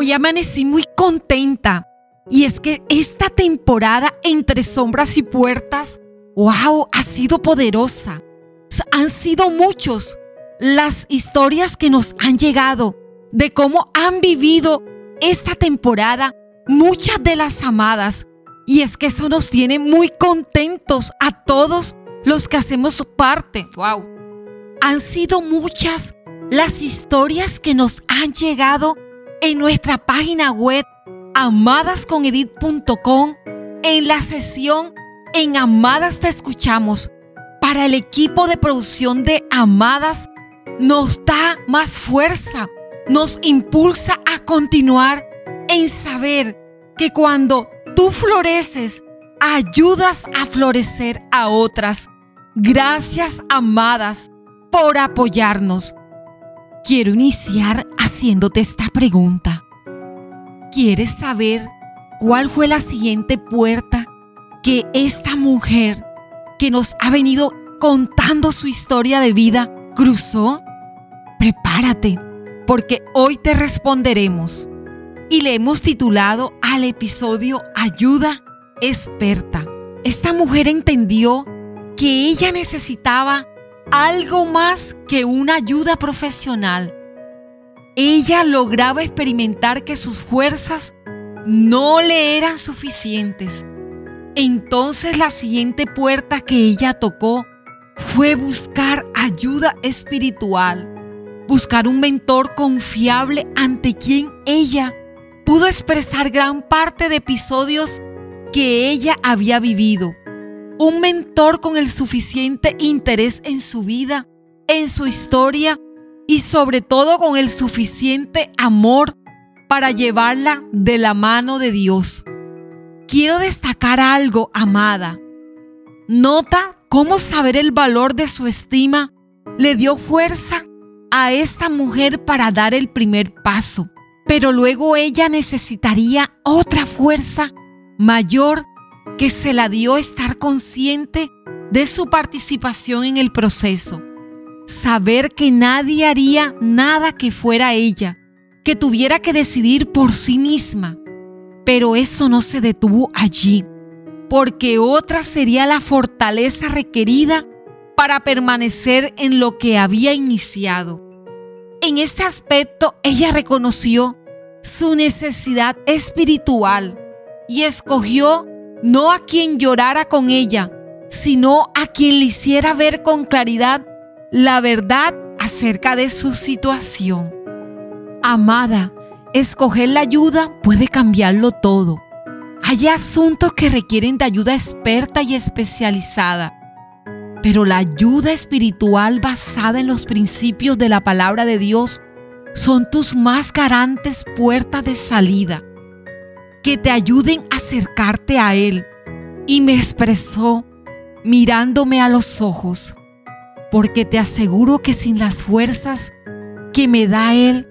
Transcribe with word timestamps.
Hoy 0.00 0.12
amanecí 0.12 0.64
muy 0.64 0.86
contenta. 0.96 1.86
Y 2.30 2.46
es 2.46 2.58
que 2.58 2.82
esta 2.88 3.28
temporada 3.28 4.14
entre 4.22 4.62
sombras 4.62 5.18
y 5.18 5.22
puertas, 5.22 6.00
wow, 6.34 6.88
ha 6.90 7.02
sido 7.02 7.42
poderosa. 7.42 8.22
Han 8.92 9.10
sido 9.10 9.50
muchos 9.50 10.18
las 10.58 11.04
historias 11.10 11.76
que 11.76 11.90
nos 11.90 12.14
han 12.18 12.38
llegado 12.38 12.96
de 13.30 13.52
cómo 13.52 13.90
han 13.92 14.22
vivido 14.22 14.82
esta 15.20 15.54
temporada 15.54 16.34
muchas 16.66 17.22
de 17.22 17.36
las 17.36 17.62
amadas. 17.62 18.26
Y 18.66 18.80
es 18.80 18.96
que 18.96 19.08
eso 19.08 19.28
nos 19.28 19.50
tiene 19.50 19.78
muy 19.78 20.10
contentos 20.18 21.12
a 21.20 21.44
todos 21.44 21.94
los 22.24 22.48
que 22.48 22.56
hacemos 22.56 23.06
parte. 23.18 23.68
Wow. 23.76 24.06
Han 24.80 25.00
sido 25.00 25.42
muchas 25.42 26.14
las 26.50 26.80
historias 26.80 27.60
que 27.60 27.74
nos 27.74 28.02
han 28.08 28.32
llegado 28.32 28.96
en 29.40 29.58
nuestra 29.58 29.98
página 29.98 30.52
web 30.52 30.84
amadasconedit.com 31.34 33.34
en 33.82 34.08
la 34.08 34.22
sesión 34.22 34.94
en 35.32 35.56
Amadas 35.56 36.20
te 36.20 36.28
escuchamos. 36.28 37.10
Para 37.60 37.86
el 37.86 37.94
equipo 37.94 38.46
de 38.46 38.56
producción 38.56 39.24
de 39.24 39.44
Amadas 39.50 40.28
nos 40.78 41.24
da 41.24 41.58
más 41.68 41.98
fuerza, 41.98 42.68
nos 43.08 43.38
impulsa 43.42 44.20
a 44.26 44.40
continuar 44.40 45.24
en 45.68 45.88
saber 45.88 46.58
que 46.96 47.10
cuando 47.10 47.68
tú 47.96 48.10
floreces, 48.10 49.02
ayudas 49.40 50.24
a 50.34 50.46
florecer 50.46 51.22
a 51.30 51.48
otras. 51.48 52.08
Gracias, 52.54 53.42
amadas, 53.48 54.30
por 54.70 54.98
apoyarnos. 54.98 55.94
Quiero 56.84 57.14
iniciar 57.14 57.86
haciéndote 58.10 58.58
esta 58.58 58.88
pregunta. 58.88 59.64
¿Quieres 60.72 61.10
saber 61.10 61.68
cuál 62.18 62.50
fue 62.50 62.66
la 62.66 62.80
siguiente 62.80 63.38
puerta 63.38 64.04
que 64.64 64.84
esta 64.92 65.36
mujer 65.36 66.04
que 66.58 66.72
nos 66.72 66.96
ha 67.00 67.10
venido 67.10 67.52
contando 67.78 68.50
su 68.50 68.66
historia 68.66 69.20
de 69.20 69.32
vida 69.32 69.72
cruzó? 69.94 70.60
Prepárate, 71.38 72.18
porque 72.66 73.02
hoy 73.14 73.38
te 73.38 73.54
responderemos. 73.54 74.68
Y 75.30 75.42
le 75.42 75.54
hemos 75.54 75.80
titulado 75.80 76.52
al 76.62 76.82
episodio 76.82 77.62
Ayuda 77.76 78.42
experta. 78.80 79.64
Esta 80.02 80.32
mujer 80.32 80.66
entendió 80.66 81.44
que 81.96 82.28
ella 82.28 82.50
necesitaba 82.50 83.46
algo 83.92 84.46
más 84.46 84.96
que 85.06 85.24
una 85.24 85.54
ayuda 85.54 85.96
profesional. 85.96 86.92
Ella 88.02 88.44
lograba 88.44 89.02
experimentar 89.02 89.84
que 89.84 89.94
sus 89.98 90.20
fuerzas 90.20 90.94
no 91.44 92.00
le 92.00 92.38
eran 92.38 92.56
suficientes. 92.56 93.62
Entonces 94.34 95.18
la 95.18 95.28
siguiente 95.28 95.84
puerta 95.84 96.40
que 96.40 96.54
ella 96.54 96.94
tocó 96.94 97.44
fue 98.14 98.36
buscar 98.36 99.04
ayuda 99.14 99.76
espiritual, 99.82 100.88
buscar 101.46 101.86
un 101.86 102.00
mentor 102.00 102.54
confiable 102.54 103.46
ante 103.54 103.92
quien 103.92 104.30
ella 104.46 104.94
pudo 105.44 105.66
expresar 105.66 106.30
gran 106.30 106.66
parte 106.66 107.10
de 107.10 107.16
episodios 107.16 108.00
que 108.50 108.88
ella 108.88 109.14
había 109.22 109.60
vivido 109.60 110.14
un 110.78 111.00
mentor 111.02 111.60
con 111.60 111.76
el 111.76 111.90
suficiente 111.90 112.76
interés 112.78 113.42
en 113.44 113.60
su 113.60 113.82
vida, 113.82 114.26
en 114.68 114.88
su 114.88 115.06
historia 115.06 115.78
y 116.26 116.40
sobre 116.40 116.80
todo 116.80 117.18
con 117.18 117.36
el 117.36 117.50
suficiente 117.50 118.50
amor 118.58 119.16
para 119.68 119.90
llevarla 119.90 120.62
de 120.72 120.98
la 120.98 121.14
mano 121.14 121.58
de 121.58 121.70
Dios. 121.70 122.24
Quiero 123.06 123.38
destacar 123.38 124.00
algo, 124.00 124.50
amada. 124.54 125.18
Nota 126.08 126.78
cómo 126.88 127.18
saber 127.18 127.56
el 127.56 127.72
valor 127.72 128.14
de 128.14 128.26
su 128.26 128.46
estima 128.46 129.12
le 129.58 129.76
dio 129.76 129.96
fuerza 129.96 130.64
a 131.10 131.32
esta 131.32 131.68
mujer 131.68 132.24
para 132.24 132.50
dar 132.50 132.74
el 132.74 132.88
primer 132.88 133.34
paso, 133.42 133.88
pero 134.26 134.52
luego 134.52 134.96
ella 134.96 135.28
necesitaría 135.28 136.32
otra 136.44 136.86
fuerza 136.86 137.52
mayor 137.98 138.64
que 139.18 139.30
se 139.30 139.52
la 139.52 139.68
dio 139.68 139.96
estar 139.96 140.38
consciente 140.38 141.30
de 141.70 141.86
su 141.86 142.06
participación 142.06 143.04
en 143.04 143.16
el 143.16 143.32
proceso. 143.32 144.02
Saber 144.70 145.30
que 145.30 145.50
nadie 145.50 146.06
haría 146.06 146.54
nada 146.60 147.10
que 147.10 147.32
fuera 147.32 147.74
ella, 147.74 148.16
que 148.64 148.76
tuviera 148.76 149.18
que 149.18 149.32
decidir 149.32 149.90
por 149.90 150.12
sí 150.12 150.38
misma. 150.38 150.96
Pero 151.66 151.96
eso 151.96 152.28
no 152.28 152.40
se 152.40 152.60
detuvo 152.60 153.10
allí, 153.12 153.64
porque 154.28 154.78
otra 154.78 155.24
sería 155.24 155.66
la 155.66 155.80
fortaleza 155.80 156.68
requerida 156.68 157.44
para 157.96 158.20
permanecer 158.20 159.12
en 159.18 159.40
lo 159.40 159.58
que 159.58 159.76
había 159.76 160.14
iniciado. 160.14 161.02
En 161.82 161.98
este 161.98 162.22
aspecto 162.22 162.94
ella 163.02 163.32
reconoció 163.32 164.16
su 164.62 164.94
necesidad 164.94 165.76
espiritual 165.84 166.96
y 167.48 167.64
escogió 167.64 168.46
no 168.84 169.10
a 169.10 169.26
quien 169.26 169.58
llorara 169.58 170.04
con 170.04 170.30
ella, 170.30 170.70
sino 171.08 171.72
a 171.74 171.88
quien 171.88 172.20
le 172.20 172.26
hiciera 172.26 172.72
ver 172.72 173.02
con 173.02 173.24
claridad 173.24 173.84
la 174.32 174.60
verdad 174.60 175.14
acerca 175.40 175.96
de 175.96 176.08
su 176.08 176.34
situación. 176.34 177.32
Amada, 178.22 178.92
escoger 179.34 179.88
la 179.88 180.00
ayuda 180.00 180.52
puede 180.62 180.86
cambiarlo 180.86 181.50
todo. 181.50 181.98
Hay 182.62 182.86
asuntos 182.86 183.52
que 183.54 183.70
requieren 183.70 184.18
de 184.18 184.26
ayuda 184.26 184.54
experta 184.54 185.22
y 185.22 185.34
especializada, 185.34 186.54
pero 187.42 187.64
la 187.64 187.78
ayuda 187.78 188.32
espiritual 188.32 189.18
basada 189.18 189.80
en 189.80 189.86
los 189.88 190.04
principios 190.04 190.78
de 190.78 190.88
la 190.88 191.00
palabra 191.00 191.44
de 191.44 191.58
Dios 191.58 192.00
son 192.54 192.88
tus 192.88 193.16
más 193.16 193.52
garantes 193.52 194.24
puertas 194.36 194.84
de 194.84 194.94
salida 194.94 195.62
que 196.62 196.76
te 196.76 196.90
ayuden 196.90 197.42
a 197.50 197.56
acercarte 197.56 198.38
a 198.38 198.54
Él. 198.54 198.84
Y 199.46 199.62
me 199.62 199.74
expresó 199.74 200.64
mirándome 201.24 202.00
a 202.00 202.08
los 202.08 202.40
ojos, 202.40 202.94
porque 203.70 204.04
te 204.04 204.18
aseguro 204.18 204.80
que 204.80 204.92
sin 204.92 205.18
las 205.18 205.42
fuerzas 205.42 206.12
que 206.72 206.88
me 206.88 207.06
da 207.06 207.34
Él, 207.34 207.68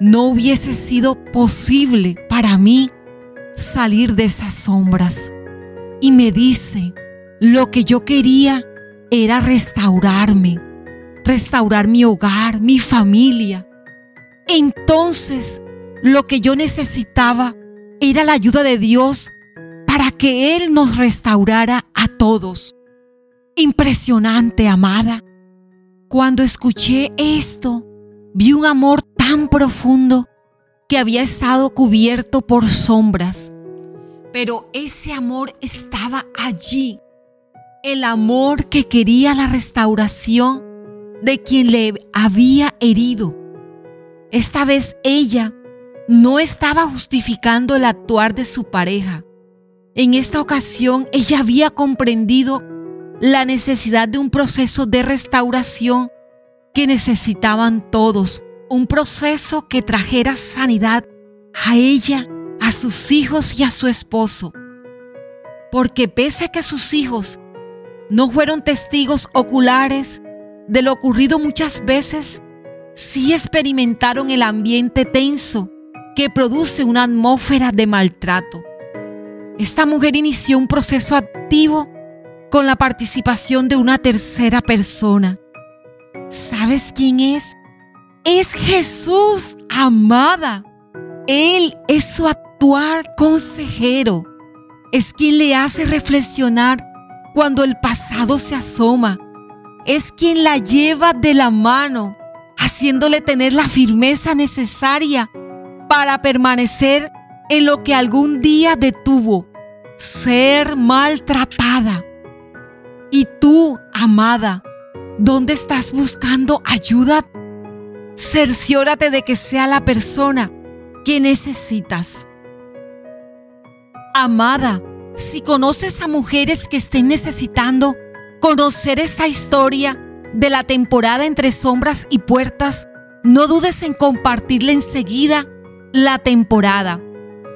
no 0.00 0.24
hubiese 0.24 0.72
sido 0.72 1.24
posible 1.24 2.16
para 2.28 2.56
mí 2.58 2.90
salir 3.54 4.14
de 4.14 4.24
esas 4.24 4.54
sombras. 4.54 5.32
Y 6.00 6.12
me 6.12 6.32
dice, 6.32 6.94
lo 7.40 7.70
que 7.70 7.84
yo 7.84 8.04
quería 8.04 8.64
era 9.10 9.40
restaurarme, 9.40 10.58
restaurar 11.24 11.86
mi 11.88 12.04
hogar, 12.04 12.60
mi 12.60 12.78
familia. 12.78 13.68
Entonces, 14.48 15.62
lo 16.02 16.26
que 16.26 16.40
yo 16.40 16.56
necesitaba 16.56 17.54
era 18.00 18.24
la 18.24 18.32
ayuda 18.32 18.62
de 18.62 18.78
Dios 18.78 19.30
para 19.86 20.10
que 20.10 20.56
Él 20.56 20.72
nos 20.72 20.96
restaurara 20.96 21.86
a 21.92 22.08
todos. 22.08 22.74
Impresionante, 23.54 24.66
amada. 24.66 25.22
Cuando 26.10 26.42
escuché 26.42 27.12
esto, 27.18 27.86
vi 28.34 28.52
un 28.52 28.66
amor 28.66 29.00
tan 29.00 29.46
profundo 29.46 30.26
que 30.88 30.98
había 30.98 31.22
estado 31.22 31.72
cubierto 31.72 32.40
por 32.40 32.68
sombras. 32.68 33.52
Pero 34.32 34.68
ese 34.72 35.12
amor 35.12 35.54
estaba 35.60 36.26
allí. 36.36 36.98
El 37.84 38.02
amor 38.02 38.64
que 38.66 38.88
quería 38.88 39.36
la 39.36 39.46
restauración 39.46 40.64
de 41.22 41.44
quien 41.44 41.70
le 41.70 41.94
había 42.12 42.74
herido. 42.80 43.36
Esta 44.32 44.64
vez 44.64 44.96
ella 45.04 45.54
no 46.08 46.40
estaba 46.40 46.88
justificando 46.88 47.76
el 47.76 47.84
actuar 47.84 48.34
de 48.34 48.44
su 48.44 48.64
pareja. 48.64 49.22
En 49.94 50.14
esta 50.14 50.40
ocasión 50.40 51.08
ella 51.12 51.38
había 51.38 51.70
comprendido 51.70 52.64
la 53.20 53.44
necesidad 53.44 54.08
de 54.08 54.18
un 54.18 54.30
proceso 54.30 54.86
de 54.86 55.02
restauración 55.02 56.10
que 56.72 56.86
necesitaban 56.86 57.90
todos, 57.90 58.42
un 58.70 58.86
proceso 58.86 59.68
que 59.68 59.82
trajera 59.82 60.36
sanidad 60.36 61.04
a 61.52 61.76
ella, 61.76 62.26
a 62.60 62.72
sus 62.72 63.12
hijos 63.12 63.58
y 63.58 63.64
a 63.64 63.70
su 63.70 63.88
esposo. 63.88 64.52
Porque 65.70 66.08
pese 66.08 66.46
a 66.46 66.48
que 66.48 66.62
sus 66.62 66.94
hijos 66.94 67.38
no 68.08 68.30
fueron 68.30 68.64
testigos 68.64 69.28
oculares 69.34 70.22
de 70.66 70.80
lo 70.80 70.92
ocurrido 70.92 71.38
muchas 71.38 71.84
veces, 71.84 72.40
sí 72.94 73.34
experimentaron 73.34 74.30
el 74.30 74.42
ambiente 74.42 75.04
tenso 75.04 75.70
que 76.16 76.30
produce 76.30 76.84
una 76.84 77.02
atmósfera 77.02 77.70
de 77.70 77.86
maltrato. 77.86 78.62
Esta 79.58 79.84
mujer 79.84 80.16
inició 80.16 80.56
un 80.56 80.68
proceso 80.68 81.16
activo 81.16 81.86
con 82.50 82.66
la 82.66 82.76
participación 82.76 83.68
de 83.68 83.76
una 83.76 83.98
tercera 83.98 84.60
persona. 84.60 85.38
¿Sabes 86.28 86.92
quién 86.94 87.20
es? 87.20 87.44
Es 88.24 88.52
Jesús, 88.52 89.56
amada. 89.68 90.64
Él 91.26 91.78
es 91.88 92.04
su 92.04 92.26
actual 92.26 93.04
consejero. 93.16 94.24
Es 94.92 95.12
quien 95.12 95.38
le 95.38 95.54
hace 95.54 95.84
reflexionar 95.84 96.84
cuando 97.34 97.62
el 97.64 97.76
pasado 97.78 98.38
se 98.38 98.56
asoma. 98.56 99.18
Es 99.86 100.12
quien 100.12 100.44
la 100.44 100.58
lleva 100.58 101.12
de 101.12 101.34
la 101.34 101.50
mano, 101.50 102.16
haciéndole 102.58 103.20
tener 103.20 103.52
la 103.52 103.68
firmeza 103.68 104.34
necesaria 104.34 105.30
para 105.88 106.20
permanecer 106.20 107.10
en 107.48 107.64
lo 107.66 107.82
que 107.82 107.94
algún 107.94 108.40
día 108.40 108.76
detuvo, 108.76 109.46
ser 109.96 110.76
maltratada. 110.76 112.04
Y 113.10 113.26
tú, 113.40 113.78
amada, 113.92 114.62
¿dónde 115.18 115.52
estás 115.52 115.92
buscando 115.92 116.62
ayuda? 116.64 117.24
Cerciórate 118.16 119.10
de 119.10 119.22
que 119.22 119.36
sea 119.36 119.66
la 119.66 119.84
persona 119.84 120.50
que 121.04 121.18
necesitas. 121.20 122.28
Amada, 124.14 124.82
si 125.14 125.40
conoces 125.40 126.00
a 126.02 126.08
mujeres 126.08 126.68
que 126.68 126.76
estén 126.76 127.08
necesitando 127.08 127.96
conocer 128.40 129.00
esta 129.00 129.26
historia 129.26 129.98
de 130.32 130.50
la 130.50 130.64
temporada 130.64 131.26
entre 131.26 131.50
sombras 131.50 132.06
y 132.10 132.18
puertas, 132.20 132.86
no 133.24 133.46
dudes 133.46 133.82
en 133.82 133.92
compartirla 133.92 134.72
enseguida 134.72 135.46
la 135.92 136.18
temporada. 136.18 137.00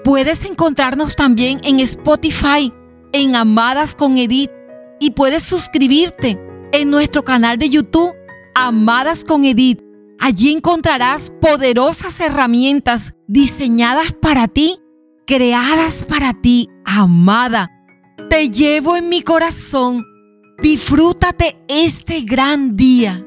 Puedes 0.02 0.44
encontrarnos 0.44 1.16
también 1.16 1.60
en 1.62 1.80
Spotify, 1.80 2.72
en 3.12 3.36
Amadas 3.36 3.94
con 3.94 4.18
Edith, 4.18 4.50
y 5.00 5.10
puedes 5.12 5.42
suscribirte 5.42 6.38
en 6.72 6.90
nuestro 6.90 7.24
canal 7.24 7.58
de 7.58 7.68
YouTube, 7.68 8.14
Amadas 8.54 9.24
con 9.24 9.44
Edith. 9.44 9.80
Allí 10.20 10.52
encontrarás 10.52 11.32
poderosas 11.40 12.20
herramientas 12.20 13.14
diseñadas 13.26 14.12
para 14.14 14.48
ti, 14.48 14.78
creadas 15.26 16.04
para 16.04 16.32
ti, 16.40 16.68
amada. 16.84 17.70
Te 18.30 18.50
llevo 18.50 18.96
en 18.96 19.08
mi 19.08 19.22
corazón. 19.22 20.04
Disfrútate 20.62 21.56
este 21.68 22.22
gran 22.22 22.76
día. 22.76 23.26